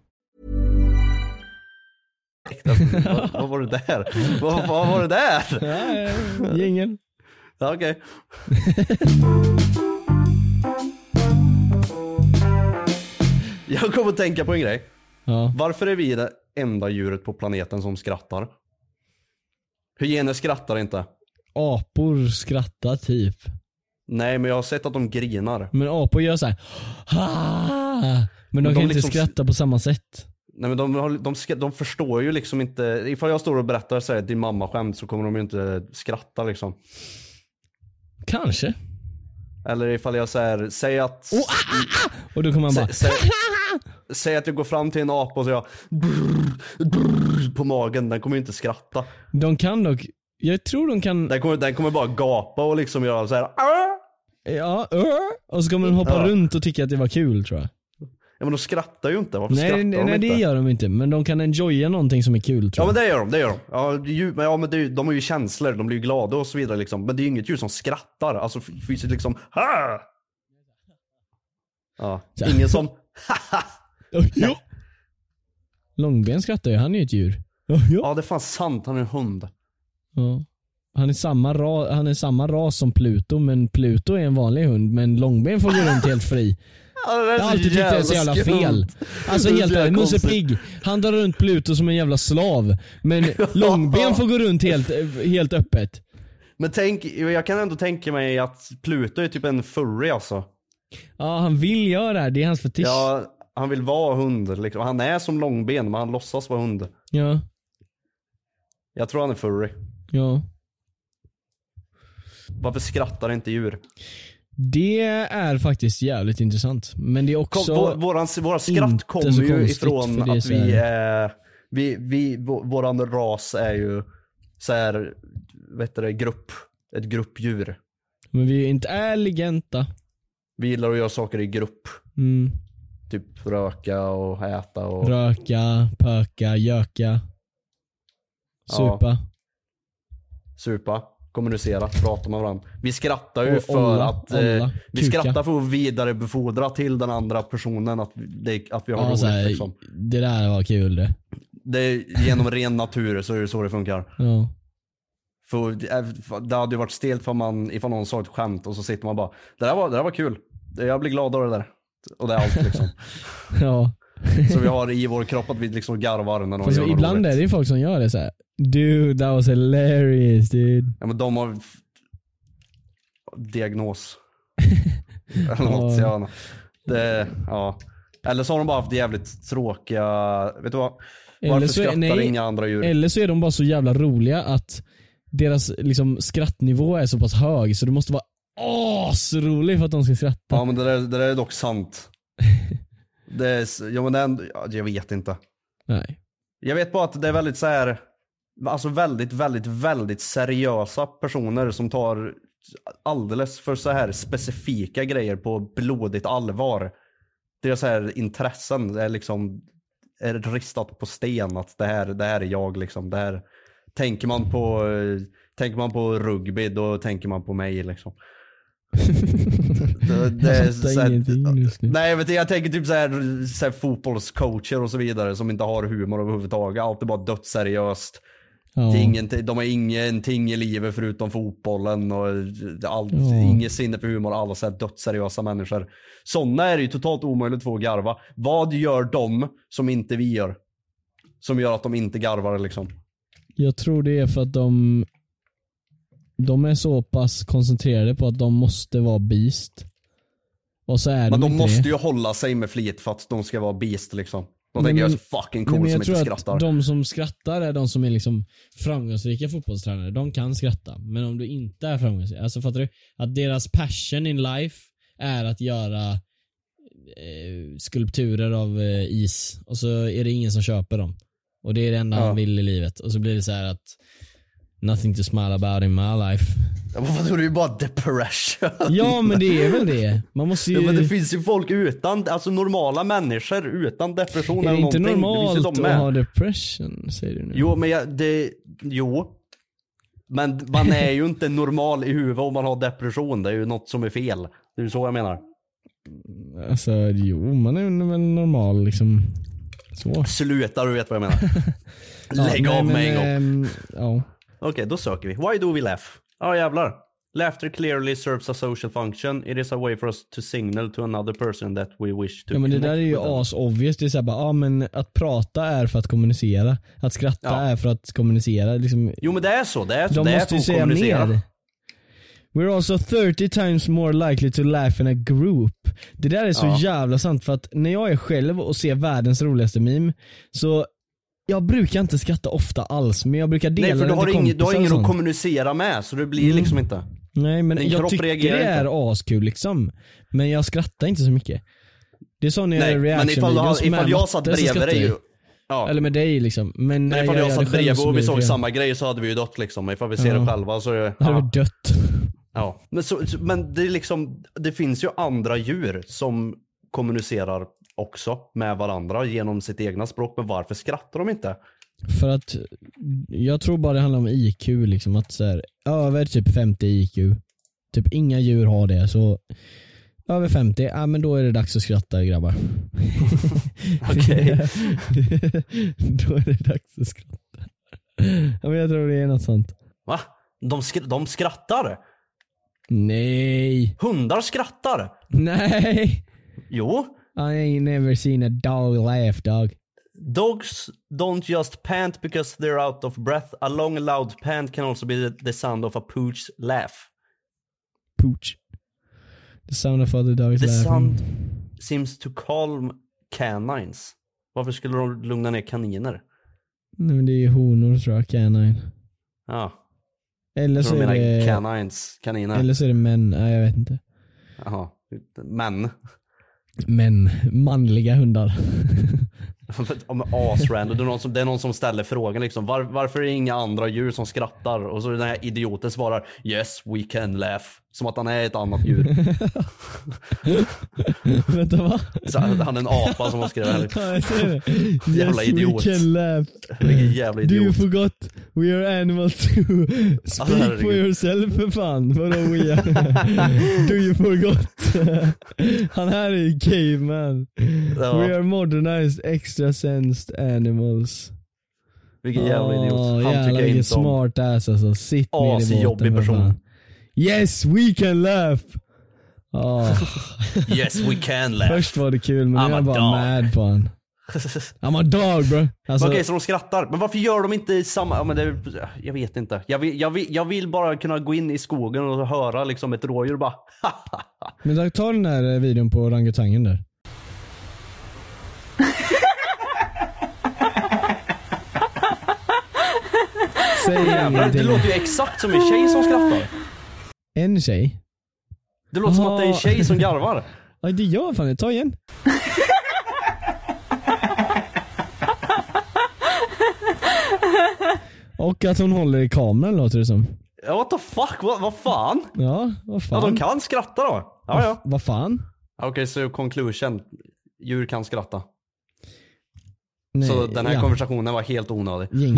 [2.65, 4.07] Vad, vad var det där?
[4.41, 6.57] Vad, vad var det där?
[6.57, 6.97] Gängen.
[7.59, 8.01] Ja, Okej.
[13.67, 14.83] Jag kommer att tänka på en grej.
[15.25, 15.53] Ja.
[15.57, 18.47] Varför är vi det enda djuret på planeten som skrattar?
[19.99, 21.05] Hyener skrattar inte.
[21.53, 23.35] Apor skrattar typ.
[24.07, 25.69] Nej men jag har sett att de grinar.
[25.71, 26.55] Men apor gör såhär
[28.49, 30.27] Men de de kan inte liksom- skratta på samma sätt.
[30.53, 33.99] Nej men de, de, ska- de förstår ju liksom inte, ifall jag står och berättar
[33.99, 36.73] så här, din mamma skämt så kommer de ju inte skratta liksom.
[38.27, 38.73] Kanske.
[39.69, 41.31] Eller ifall jag säger, säg att,
[42.35, 43.11] Och då kommer man bara sä, säg,
[44.13, 46.51] säg att jag går fram till en apa och säger brrr,
[46.85, 49.03] brrr, på magen, den kommer ju inte skratta.
[49.33, 50.05] De kan dock,
[50.37, 53.43] jag tror de kan, Den kommer, den kommer bara gapa och liksom göra så här.
[53.43, 53.97] "Ah!"
[54.43, 54.87] ja,
[55.47, 56.27] och så kommer de hoppa Ja.
[56.31, 57.69] runt och tycka att det var kul tror jag.
[58.41, 60.27] Ja men de skrattar ju inte, varför Nej, skrattar nej, de nej inte?
[60.27, 62.95] det gör de inte, men de kan enjoya någonting som är kul tror Ja jag.
[62.95, 63.57] men det gör de, det gör de.
[63.71, 66.37] Ja, det ju, men, ja, men det de har ju känslor, de blir ju glada
[66.37, 67.05] och så vidare liksom.
[67.05, 70.01] Men det är ju inget djur som skrattar, alltså fysiskt liksom ha!
[71.97, 72.89] Ja, Så- ingen som
[74.35, 74.57] ja.
[75.95, 77.41] Långben skrattar ju, han är ju ett djur.
[77.65, 77.75] Ja.
[77.89, 79.47] Ja det är fan sant, han är en hund.
[80.15, 80.43] Ja.
[80.93, 84.63] Han är, samma ra, han är samma ras som Pluto, men Pluto är en vanlig
[84.65, 86.57] hund, men Långben får gå runt helt fri.
[87.07, 88.85] Jag har alltid tyckt det är så jävla fel.
[89.27, 90.27] Alltså helt ärligt, Musse.
[90.27, 92.75] Pigg, han drar runt Pluto som en jävla slav.
[93.03, 94.89] Men Långben får gå runt helt,
[95.25, 96.01] helt öppet.
[96.57, 100.43] Men tänk, jag kan ändå tänka mig att Pluto är typ en furry alltså.
[101.17, 102.85] Ja, han vill göra det här, det är hans fetisch.
[102.87, 103.23] Ja,
[103.55, 104.81] han vill vara hund liksom.
[104.81, 106.87] Han är som långben men han låtsas vara hund.
[107.11, 107.39] Ja.
[108.93, 109.69] Jag tror han är furry.
[110.11, 110.41] ja.
[112.61, 113.79] Varför skrattar inte djur?
[114.55, 116.93] Det är faktiskt jävligt intressant.
[116.95, 117.75] Men det är Kom, också...
[117.75, 121.33] vår, våran, våra skratt inte kommer ju konstigt, ifrån att vi är,
[121.69, 124.03] vi, vi, vå- våran ras är ju
[124.57, 125.13] så här,
[125.77, 126.51] vet du det, grupp,
[126.97, 127.79] ett gruppdjur.
[128.29, 129.85] Men vi är intelligenta.
[130.57, 131.87] Vi gillar att göra saker i grupp.
[132.17, 132.51] Mm.
[133.11, 137.21] Typ röka och äta och Röka, pöka, göka.
[138.71, 138.99] Ja.
[140.57, 141.03] Supa.
[141.31, 142.63] Kommunicera, prata med varandra.
[142.83, 147.09] Vi skrattar ju Och för olla, att, eh, vi skrattar för att vidarebefordra till den
[147.09, 148.11] andra personen att,
[148.43, 149.73] det, att vi har Ja, roligt här, liksom.
[150.11, 151.13] Det där var kul det.
[151.63, 151.93] Det
[152.25, 154.13] genom ren natur så är det så det funkar.
[154.17, 154.49] Ja.
[155.49, 158.75] För det- det hade ju varit stelt för man, ifall någon sa ett skämt och
[158.75, 160.37] så sitter man bara, det där var, det där var kul.
[160.77, 161.65] Jag blir glad av det där.
[162.19, 162.87] Och det är allt liksom.
[163.61, 163.91] ja.
[164.53, 167.17] Så vi har i vår kropp att vi liksom garvar när någon Fast gör ibland
[167.17, 167.31] roligt.
[167.33, 168.31] är det ju folk som gör det så här.
[168.63, 170.93] Dude, that was hilarious dude.
[170.99, 171.57] Ja men de har
[173.37, 174.17] diagnos.
[175.33, 176.19] Eller något, Ja.
[176.19, 176.29] ja.
[176.85, 177.77] Det, ja.
[178.27, 180.05] Eller så har de bara haft jävligt tråkiga,
[180.63, 180.93] vet du vad?
[181.41, 182.83] Eller Varför så är- skrattar nej, inga andra djur?
[182.85, 184.83] Eller så är de bara så jävla roliga att
[185.31, 188.23] deras liksom, skrattnivå är så pass hög så du måste vara
[189.09, 190.39] asrolig för att de ska skratta.
[190.55, 192.09] Ja men det där, det där är dock sant.
[193.37, 195.35] Det är, ja men det är jag vet inte.
[195.87, 196.19] Nej.
[196.59, 197.99] Jag vet bara att det är väldigt så här,
[198.65, 202.33] alltså väldigt, väldigt, väldigt seriösa personer som tar
[203.03, 206.91] alldeles för så här specifika grejer på blodigt allvar.
[207.61, 209.61] Deras så här intressen är liksom
[210.19, 213.09] är ristat på sten att det här, det här är jag liksom.
[213.09, 213.41] Det här,
[213.93, 214.83] tänker man på,
[215.57, 218.13] tänker man på rugby då tänker man på mig liksom.
[220.07, 221.91] det, det är så här-.
[221.91, 225.35] Nej jag vet inte, jag tänker typ så här, så här fotbollscoacher och så vidare
[225.35, 226.83] som inte har humor överhuvudtaget.
[226.83, 228.21] Allt är bara dött seriöst.
[228.73, 228.95] Ja.
[228.95, 232.27] Är ingenting, de har ingenting i livet förutom fotbollen och
[232.89, 233.35] allt, Ja.
[233.35, 234.33] inget sinne för humor.
[234.33, 235.89] Alla så här dött seriösa människor.
[236.23, 238.17] Sådana är det ju totalt omöjligt att få att garva.
[238.35, 240.55] Vad gör de som inte vi gör?
[241.39, 242.89] Som gör att de inte garvar liksom?
[243.55, 245.05] Jag tror det är för att de
[246.37, 249.85] de är så pass koncentrerade på att de måste vara beast.
[250.85, 251.89] Och så är Men de de måste det.
[251.89, 254.45] ju hålla sig med flit för att de ska vara beast liksom.
[254.73, 256.53] De Nej, tänker jag är så fucking Nej, cool men som jag inte tror skrattar.
[256.53, 260.11] att de som skrattar är de som är liksom framgångsrika fotbollstränare.
[260.11, 260.97] De kan skratta.
[260.99, 262.87] Men om du inte är framgångsrik, alltså fattar du?
[263.17, 264.77] Att deras passion in life
[265.17, 266.11] är att göra
[267.17, 271.17] eh, skulpturer av eh, is och så är det ingen som köper dem.
[271.63, 272.25] Och det är det enda Ja.
[272.25, 272.99] han vill i livet.
[272.99, 273.81] Och så blir det så här att
[274.81, 276.45] nothing to smile about in my life.
[276.93, 278.69] Ja, men vadå, det är ju bara depression.
[278.89, 280.21] Ja men det är väl det.
[280.33, 280.77] Man måste ju...
[280.77, 284.81] Ja, men det finns ju folk utan, alltså normala människor utan depression är eller det
[284.81, 285.21] inte någonting.
[285.21, 287.53] det finns ju normalt de att ha depression säger du nu?
[287.55, 288.49] Jo men jag, det,
[288.81, 289.27] jo.
[290.27, 293.43] Men man är ju inte normal i huvudet om man har depression.
[293.43, 294.47] Det är ju något som är fel.
[294.75, 295.39] Det är ju så jag menar.
[296.69, 299.21] Alltså jo, man är väl normal liksom.
[299.93, 300.23] Så.
[300.23, 301.39] Sluta, du vet vad jag menar.
[302.33, 303.25] Ja, Lägg nej, av men, med en gång.
[303.25, 304.21] ehm, ja.
[304.61, 305.33] Okej, då söker vi.
[305.35, 306.03] Why do we laugh?
[306.39, 306.93] Ja jävlar.
[307.33, 309.47] Laughter clearly serves a social function.
[309.47, 312.53] It is a way for us to signal to another person that we wish to
[312.53, 313.31] ja men det där är ju with them.
[313.33, 313.97] as obvious.
[313.97, 316.77] Det är såhär bara, ja men att prata är för att kommunicera.
[317.01, 317.55] Att skratta Ja.
[317.61, 318.73] är för att kommunicera.
[318.75, 319.85] Liksom, Jo men det är så.
[319.85, 321.25] Det är, de det måste ju att säga kommunicera.
[321.25, 321.39] mer.
[322.53, 325.73] We're also 30 times more likely to laugh in a group.
[326.13, 326.77] Det där är så Ja.
[326.79, 330.13] jävla sant för att när jag är själv och ser världens roligaste meme
[330.51, 330.85] så
[331.45, 334.35] jag brukar inte skratta ofta alls men jag brukar dela Nej för du har, till
[334.35, 336.55] ing, du har ingen att kommunicera med så det blir Mm.
[336.57, 337.03] liksom inte.
[337.33, 338.49] Nej men Din jag tycker det inte.
[338.49, 339.91] är askul liksom.
[340.31, 341.61] Men jag skrattar inte så mycket.
[342.41, 344.43] Det är så när jag gör men ifall, du reaction-videos har, ifall med jag satt
[344.43, 345.17] bredvid dig jag.
[345.69, 345.89] Ja.
[345.89, 346.73] Eller med dig liksom.
[346.75, 349.05] Men, Men ifall jag, gör satt det bredvid och vi det såg samma grej så
[349.05, 349.89] hade vi ju dött liksom.
[349.89, 350.39] Ifall vi ser Ja.
[350.39, 351.13] det själva så är det...
[351.19, 351.71] Då hade vi dött.
[352.53, 352.81] ja.
[352.91, 356.55] Men, så- men det är liksom, det finns ju andra djur som
[356.91, 360.33] kommunicerar också med varandra genom sitt egna språk.
[360.37, 361.55] Men varför skrattar de inte?
[362.19, 362.55] För att
[363.27, 365.15] jag tror bara det handlar om IQ liksom.
[365.15, 367.15] Att så här, över typ 50 IQ.
[367.93, 369.39] Typ inga djur har det så
[370.27, 372.53] över 50, ja men då är det dags att skratta grabbar.
[374.01, 374.55] Okej.
[375.97, 377.37] då är det dags att skratta.
[378.61, 379.75] Ja, men jag tror det är något sånt.
[380.05, 380.19] Va?
[380.61, 381.97] De, skr- de skrattar?
[382.89, 383.95] Nej.
[383.99, 385.11] Hundar skrattar?
[385.29, 386.25] Nej.
[386.69, 387.17] Jo.
[387.41, 389.69] I ain't never seen a dog laugh dog.
[390.31, 393.53] Dogs don't just pant because they're out of breath.
[393.61, 397.09] A long loud pant can also be the, sound of a pooch's laugh.
[398.21, 398.57] Pooch.
[399.67, 400.83] The sound of other dogs The laughing.
[400.83, 401.21] sound
[401.79, 402.91] seems to calm
[403.31, 404.15] canines.
[404.53, 406.21] Varför skulle de lugna ner kaniner?
[406.97, 408.75] Nej men det är ju honor tror jag, canine.
[409.47, 409.71] Ja,
[410.55, 412.59] Eller så de är menar det, canines, kaniner.
[412.59, 413.99] eller så är det män, nej jag vet inte.
[414.65, 414.89] Jaha,
[415.43, 415.89] men.
[416.87, 418.53] Men manliga hundar.
[420.05, 422.65] Om asrandom, det är, någon som, det är någon som ställer frågan liksom.
[422.65, 424.79] Var, varför är det inga andra djur som skrattar?
[424.79, 427.65] Och så den här idioten svarar Yes we can laugh.
[427.93, 429.03] Som att han är ett annat djur.
[431.55, 431.99] Vänta va?
[432.25, 433.87] Så han är en apa som har skrivit här.
[433.95, 434.61] Ja, jag ser det.
[435.17, 435.85] Jävla yes, idiot.
[435.85, 436.47] we can laugh.
[436.79, 437.75] Vilken jävla Do you idiot.
[437.75, 438.13] forgot
[438.53, 439.63] we are animals too?
[440.25, 440.95] Speak for herregud.
[440.95, 442.13] yourself för fan.
[442.13, 442.81] Vadå we are?
[443.87, 444.67] Do you forgot?
[445.91, 447.47] Han här är ju caveman.
[447.99, 448.17] Ja.
[448.17, 451.31] We are modernized extra sensed animals.
[452.23, 452.99] Vilken jävla idiot.
[452.99, 454.03] Han jävlar tycker jag inte om.
[454.03, 454.95] smart ass alltså.
[454.95, 456.37] Sitt ner i Asjobbig båten för person.
[456.37, 456.59] fan.
[457.15, 458.61] Yes we can laugh.
[459.53, 459.95] Ah.
[460.75, 461.71] Yes we can laugh.
[461.75, 463.11] Först var det kul men nu I'm är a jag bara dog.
[463.11, 463.89] mad på han.
[464.81, 465.67] I'm a dog bro.
[465.87, 466.87] Alltså, Okej, så de skrattar.
[466.89, 468.15] Men varför gör de inte i samma...
[468.17, 468.55] Ja, men det,
[469.03, 469.61] jag vet inte.
[469.67, 472.93] Jag vill, jag, vill, jag vill bara kunna gå in i skogen och höra liksom
[472.93, 473.53] ett rådjur bara
[474.63, 476.83] Men ta- den där eh, videon på orangutangen där.
[483.85, 484.63] Säg Jävlar, det ingenting.
[484.63, 486.47] låter ju exakt som en tjej som skrattar.
[487.43, 487.97] En tjej?
[488.91, 490.43] Det låter som att det är en tjej som garvar.
[490.83, 491.55] Ja det gör fan det.
[491.55, 491.95] Ta igen.
[498.37, 500.27] Och att hon håller i kameran låter det som.
[500.67, 501.43] Ja, what the fuck?
[501.43, 502.23] Vad, vad fan?
[502.33, 503.21] Ja, vad Ja, fan.
[503.21, 504.43] de kan skratta då.
[504.47, 504.81] Ja, ja.
[504.83, 505.41] Vad fan?
[505.83, 507.01] Okej, så conclusion.
[507.63, 508.41] Djur kan skratta.
[510.13, 510.81] Nej, så den här ja.
[510.81, 512.07] konversationen var helt onödig.
[512.13, 512.35] Gäng.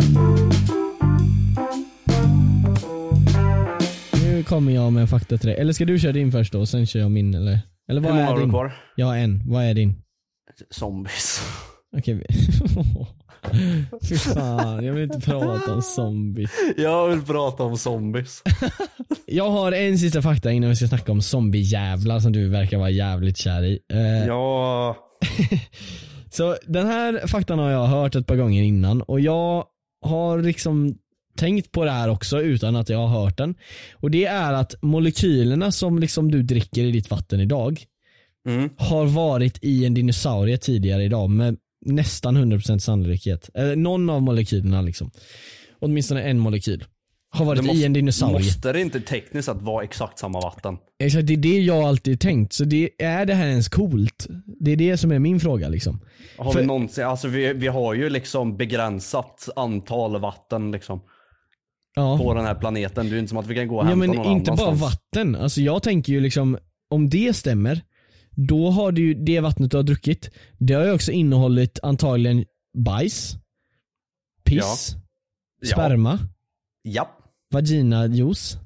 [4.44, 5.58] Kommer jag med en fakta till dig.
[5.58, 7.60] Eller ska du köra din först då och sen kör jag min eller?
[7.88, 8.50] Eller Hur vad många är har du din?
[8.50, 8.72] kvar?
[8.96, 9.42] Jag har en.
[9.46, 9.94] Vad är din?
[10.70, 11.40] Zombies.
[11.96, 12.26] Okej.
[14.08, 16.50] Fy fan, jag vill inte prata om zombies.
[16.76, 18.42] Jag vill prata om zombies.
[19.26, 22.90] Jag har en sista fakta innan vi ska snacka om zombiejävlar som du verkar vara
[22.90, 23.78] jävligt kär i.
[23.92, 24.96] Eh, Ja,
[26.30, 29.64] Så den här faktan har jag hört ett par gånger innan och jag
[30.04, 30.94] har liksom
[31.36, 33.54] tänkt på det här också utan att jag har hört den.
[33.94, 37.84] Och det är att molekylerna som liksom du dricker i ditt vatten idag
[38.48, 38.70] Mm.
[38.76, 43.50] har varit i en dinosaurie tidigare idag med nästan 100% sannolikhet.
[43.54, 45.10] Eller någon av molekylerna liksom.
[45.80, 46.84] Åtminstone en molekyl.
[47.30, 48.34] Har varit måste- i en dinosaurie.
[48.34, 50.76] Måste det inte tekniskt sett vara exakt samma vatten?
[50.98, 52.52] Exakt, det är det jag alltid tänkt.
[52.52, 54.26] Så det, är det här ens coolt?
[54.60, 56.00] Det är det som är min fråga liksom.
[56.38, 61.00] Har För- vi någonsin, alltså vi, vi har ju liksom begränsat antal vatten liksom
[61.94, 62.18] Ja.
[62.18, 63.10] på den här planeten.
[63.10, 64.70] Det är inte som att vi kan gå och Ja hämta men någon inte bara
[64.70, 65.36] vatten.
[65.36, 66.58] Alltså jag tänker ju liksom,
[66.90, 67.80] om det stämmer,
[68.30, 72.44] då har du ju det vattnet du har druckit, det har ju också innehållit antagligen
[72.78, 73.36] bajs,
[74.44, 74.96] piss,
[75.60, 75.68] Ja.
[75.68, 76.18] sperma,
[76.82, 77.10] Ja.
[77.52, 78.58] vaginajuice.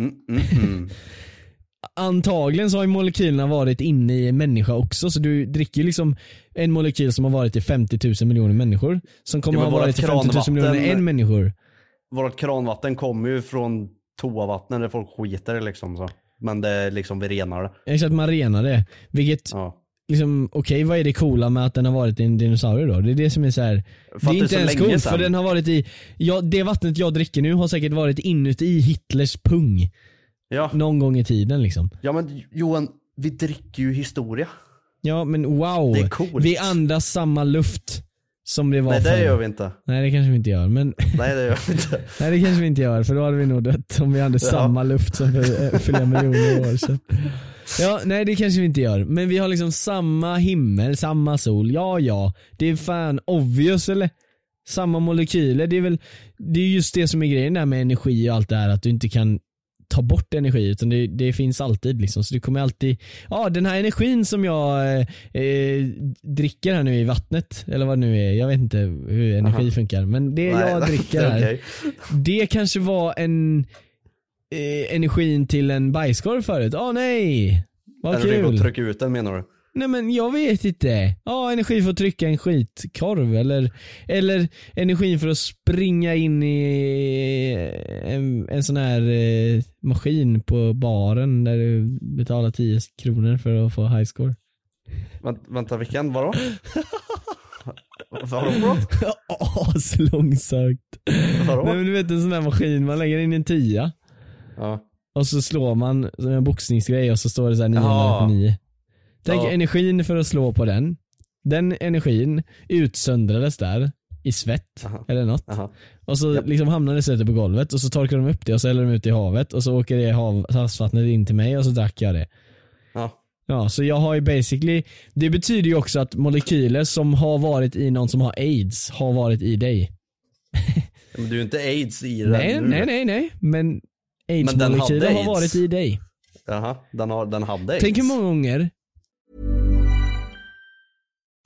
[0.00, 0.90] Mm, mm, mm.
[1.96, 5.86] Antagligen så har ju molekylerna varit inne i en människa också, så du dricker ju
[5.86, 6.16] liksom
[6.54, 9.98] en molekyl som har varit i 50 000 miljoner människor, som kommer Ja, ha varit
[9.98, 11.52] i 50 000 miljoner en människor.
[12.10, 13.88] Vårt kranvatten kommer ju från
[14.20, 16.08] toavattnet där folk skiter liksom så.
[16.40, 17.92] Men det är liksom vi renar det.
[17.92, 18.84] Exakt, man renar det.
[19.10, 19.76] Vilket Ja.
[20.08, 23.00] liksom, okej vad är det coola med att den har varit i en dinosaurie då?
[23.00, 23.74] Det är det som är så här.
[23.74, 26.98] Det är det är inte ens coolt för den har varit i, ja, det vattnet
[26.98, 29.90] jag dricker nu har säkert varit inuti Hitlers pung.
[30.48, 30.70] Ja.
[30.72, 31.90] Någon gång i tiden liksom.
[32.02, 34.48] ja men Johan, vi dricker ju historia.
[35.00, 35.94] Ja men wow.
[35.94, 36.44] Det är coolt.
[36.44, 38.02] Vi andas samma luft
[38.50, 39.24] som det var Nej det förr.
[39.24, 39.70] gör vi inte.
[39.86, 42.00] Nej det kanske vi inte gör men Nej det gör vi inte.
[42.20, 44.40] Nej det kanske vi inte gör för då hade vi nog dött om vi hade
[44.40, 46.98] samma luft som för eh, flera miljoner år sedan.
[47.80, 49.04] Ja, nej det kanske vi inte gör.
[49.04, 51.70] Men vi har liksom samma himmel, samma sol.
[51.70, 52.32] Ja, ja.
[52.58, 54.10] Det är fan obvious eller?
[54.68, 55.66] Samma molekyler.
[55.66, 55.98] Det är väl,
[56.38, 58.68] det är just det som är grejen där med energi och allt det här.
[58.68, 59.38] Att du inte kan
[59.90, 62.24] ta bort energi utan det, det finns alltid liksom.
[62.24, 62.96] Så du kommer alltid,
[63.30, 65.06] ja den här energin som jag eh,
[65.42, 65.86] eh,
[66.22, 68.32] dricker här nu i vattnet, eller vad det nu är.
[68.32, 69.70] Jag vet inte hur energi Aha.
[69.70, 70.04] funkar.
[70.04, 71.38] Men det jag dricker här.
[71.38, 71.60] Okej.
[72.12, 73.58] Det kanske var en
[74.54, 76.74] eh, energin till en bajskorv förut.
[76.74, 77.64] Åh nej!
[78.02, 78.54] Vad Eller det går kul.
[78.56, 79.44] att trycka ut den menar du?
[79.74, 81.14] Nej men jag vet inte.
[81.24, 83.70] Ja, energi för att trycka en skitkorv eller,
[84.08, 87.70] eller energin för att springa in i
[88.04, 93.74] en, en sån här eh, maskin på baren där du betalar 10 kronor för att
[93.74, 94.34] få high score.
[95.22, 96.32] Vänt, vänta vilken, vadå?
[99.74, 100.98] Aslångsökt.
[101.48, 101.62] Vadå?
[101.62, 103.92] Nej men du vet en sån här maskin, man lägger in en tia
[104.56, 104.80] Ja.
[105.14, 108.26] och så slår man som en boxningsgrej och så står det så här Jaha.
[108.26, 108.56] 999.
[109.24, 109.50] Tänk Ja.
[109.50, 110.96] energin för att slå på den.
[111.44, 115.04] Den energin utsöndrades där i svett Aha.
[115.08, 115.44] eller något.
[115.48, 115.72] Aha.
[116.04, 116.46] Och så Japp.
[116.46, 118.90] liksom hamnar det på golvet och så torkar de upp det och så häller de
[118.92, 122.02] ut i havet och så åker det hav, havsvattnet in till mig och så drack
[122.02, 122.26] jag det.
[122.94, 123.16] Ja.
[123.46, 124.82] Ja, så jag har ju basically,
[125.14, 129.12] det betyder ju också att molekyler som har varit i någon som har aids har
[129.12, 129.92] varit i dig.
[131.16, 132.68] Men du är ju inte aids i den Nej, nu.
[132.68, 133.30] nej, nej, nej.
[133.40, 133.80] Men
[134.28, 135.26] aids-molekyler har AIDS.
[135.26, 136.00] varit i dig.
[136.46, 137.84] Jaha, den, har, den hade aids.
[137.84, 138.70] Tänk hur många gånger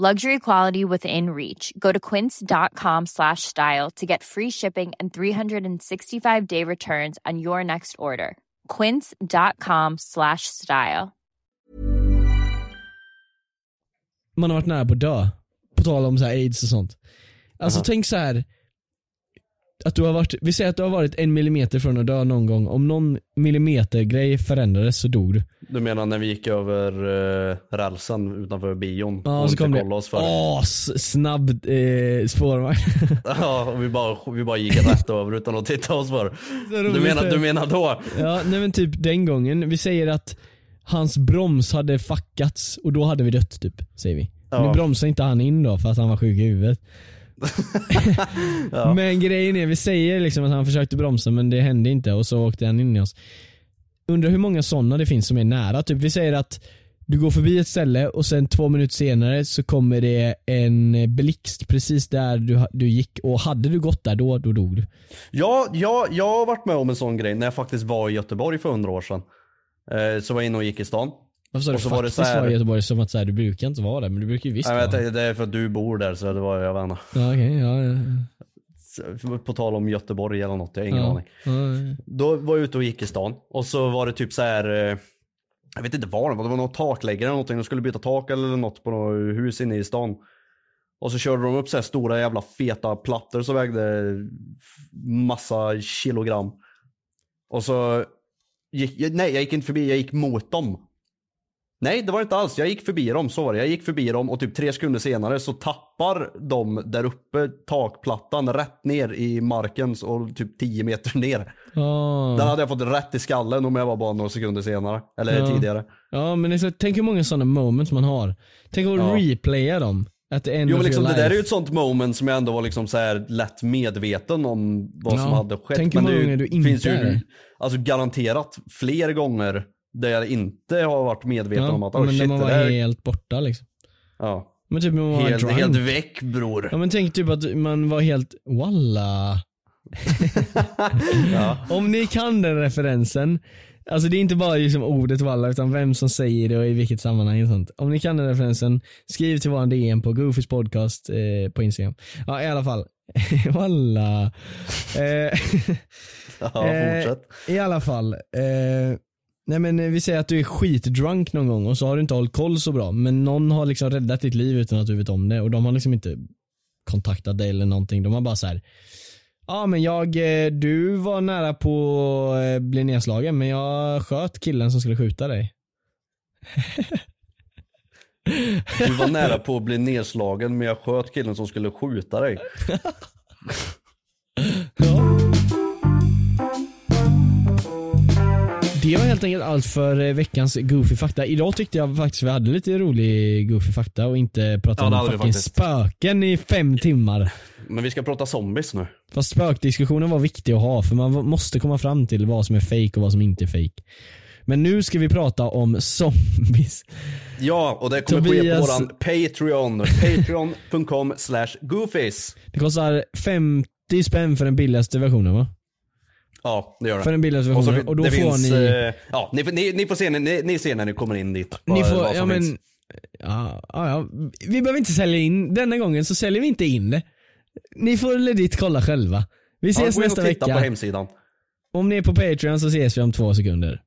[0.00, 1.74] Luxury quality within reach.
[1.78, 7.62] Go to quince.com slash style to get free shipping and 365 day returns on your
[7.62, 8.34] next order.
[8.68, 11.12] Quince.com slash style.
[14.36, 15.28] man har varit nära på att dö.
[15.76, 16.96] På tal om så här aids och sånt.
[17.58, 17.84] Alltså Aha.
[17.84, 18.44] tänk så här
[19.84, 22.24] att du har varit, vi säger att du har varit en millimeter från att dö
[22.24, 22.66] någon gång.
[22.66, 25.42] Om någon millimeter grej förändrades så dog du.
[25.68, 27.04] Du menar när vi gick över
[27.50, 30.16] uh, rälsen utanför bion Ja, och så kom det, oss för?
[30.18, 32.76] åh, s- snabb eh, spårvagn.
[33.24, 36.34] Ja, och vi bara, vi bara gick rätt över utan att titta oss för.
[36.94, 38.00] Du menar, du menar då?
[38.18, 39.68] Ja, nej men typ den gången.
[39.68, 40.36] Vi säger att
[40.84, 44.30] hans broms hade fuckats och då hade vi dött typ, säger vi.
[44.50, 44.66] Ja.
[44.66, 46.80] Nu bromsade inte han in då för att han var sjuk i huvudet.
[48.94, 52.26] Men grejen är, vi säger liksom att han försökte bromsa men det hände inte och
[52.26, 53.16] så åkte han in i oss.
[54.08, 55.82] undrar hur många sådana det finns som är nära.
[55.82, 56.60] Typ vi säger att
[57.06, 61.68] du går förbi ett ställe och sen två minuter senare så kommer det en blixt
[61.68, 64.86] precis där du, du gick och hade du gått där då, då dog du.
[65.30, 68.12] Ja, ja, jag har varit med om en sån grej när jag faktiskt var i
[68.12, 69.22] Göteborg för hundra år sedan.
[69.90, 71.10] Eh, så var jag inne och gick i stan.
[71.52, 73.24] Varför sa du så var det faktiskt så här- var Göteborg som att så här,
[73.24, 75.10] du brukar inte vara där men du brukar ju visst Jag vara där.
[75.10, 76.96] det är för att du bor där så det var jag vet inte.
[77.14, 81.10] Ja, okej, ja, ja, På tal om Göteborg eller något, jag har ingen ja.
[81.10, 81.24] aning.
[81.44, 81.96] Ja, ja.
[82.06, 84.88] Då var jag ute och gick i stan och så var det typ så här.
[84.90, 84.98] eh,
[85.76, 87.56] Jag vet inte vad det var, det var någon takläggare eller någonting.
[87.56, 90.16] De skulle byta tak eller något på något hus inne i stan.
[91.00, 94.04] Och så körde de upp så här stora jävla feta plattor som vägde
[95.26, 96.52] massa kilogram.
[97.50, 98.04] Och så
[98.72, 100.86] gick, nej jag gick inte förbi, jag gick mot dem.
[101.82, 103.58] Nej det var inte alls, jag gick förbi dem, så var det.
[103.58, 108.52] Jag gick förbi dem och typ tre sekunder senare så tappar de där uppe takplattan
[108.52, 111.52] rätt ner i marken och typ 10 meter ner.
[111.74, 112.34] Ja.
[112.38, 115.00] Den hade jag fått rätt i skallen om jag var bara några sekunder senare.
[115.20, 115.46] Eller Ja.
[115.46, 115.84] tidigare.
[116.10, 118.34] Ja men så, tänk hur många sådana moments man har.
[118.70, 119.16] Tänk att Ja.
[119.16, 120.06] replaya dem.
[120.34, 122.36] At the end Jo men liksom, det där är ju ett sånt moment som jag
[122.36, 125.36] ändå var liksom så här lätt medveten om vad som Ja.
[125.36, 125.76] hade skett.
[125.76, 127.20] Tänk hur många gånger du inte finns ju är
[127.58, 132.10] alltså garanterat fler gånger där jag inte har varit medveten ja, om att oh, men
[132.10, 133.66] shit när man var där, helt borta liksom.
[134.18, 135.58] ja, Men typ man var helt, drunk.
[135.58, 136.68] helt väck bror.
[136.72, 139.42] Ja men tänk typ att man var helt, walla.
[141.32, 141.58] Ja.
[141.70, 143.38] Om ni kan den referensen,
[143.90, 146.72] alltså det är inte bara liksom ordet walla utan vem som säger det och i
[146.72, 147.70] vilket sammanhang och sånt.
[147.76, 151.94] Om ni kan den referensen, skriv till våran DM på Goofys podcast eh, på Instagram.
[152.26, 152.86] Ja i alla fall,
[153.52, 154.32] walla.
[154.98, 155.38] Eh,
[156.40, 157.22] Ja, Eh, fortsätt.
[157.48, 158.12] I alla fall.
[158.12, 158.98] Eh,
[159.50, 162.02] nej men eh, vi säger att du är skitdrunk någon gång och så har du
[162.02, 162.92] inte hållit koll så bra.
[162.92, 165.64] Men någon har liksom räddat ditt liv utan att du vet om det och de
[165.64, 166.16] har liksom inte
[166.90, 168.02] kontaktat dig eller någonting.
[168.02, 168.60] De har bara så här.
[169.46, 174.70] Ja men jag, eh, du var nära på att bli nedslagen men jag sköt killen
[174.70, 175.52] som skulle skjuta dig.
[178.78, 182.38] Du var nära på att bli nedslagen men jag sköt killen som skulle skjuta dig.
[188.90, 191.26] Det var helt enkelt allt för eh, veckans Goofy fakta.
[191.26, 195.10] Idag tyckte jag faktiskt vi hade lite rolig Goofy fakta och inte pratade Ja, om
[195.12, 197.32] fucking spöken i fem timmar.
[197.68, 198.86] Men vi ska prata zombies nu.
[199.12, 202.60] Fast spökdiskussionen var viktig att ha för man måste komma fram till vad som är
[202.60, 203.82] fake och vad som inte är fake.
[204.44, 206.82] Men nu ska vi prata om zombies.
[207.40, 209.78] Ja, och det kommer ske på Tobias- våran Patreon.
[209.78, 212.36] Patreon.com slash goofies.
[212.46, 213.68] Det kostar 50
[214.04, 215.46] spänn för den billigaste versionen va?
[216.42, 217.04] Ja, det gör det.
[217.04, 217.88] För den billigaste Och, så, versionen.
[217.88, 218.64] Och då får finns, ni...
[218.64, 221.58] eh, ja, ni, ni, ni får se ni, ni ser när ni kommer in dit.
[221.64, 222.60] Ni får, ja men, finns.
[223.18, 224.08] ja, ja.
[224.48, 227.02] Vi behöver inte sälja in, denna gången så säljer vi inte in det.
[227.76, 229.24] Ni får legit kolla själva.
[229.60, 230.58] Vi Ja, ses gå in nästa och titta vecka.
[230.58, 231.06] på hemsidan.
[231.72, 233.80] Om ni är på Patreon så ses vi om två sekunder.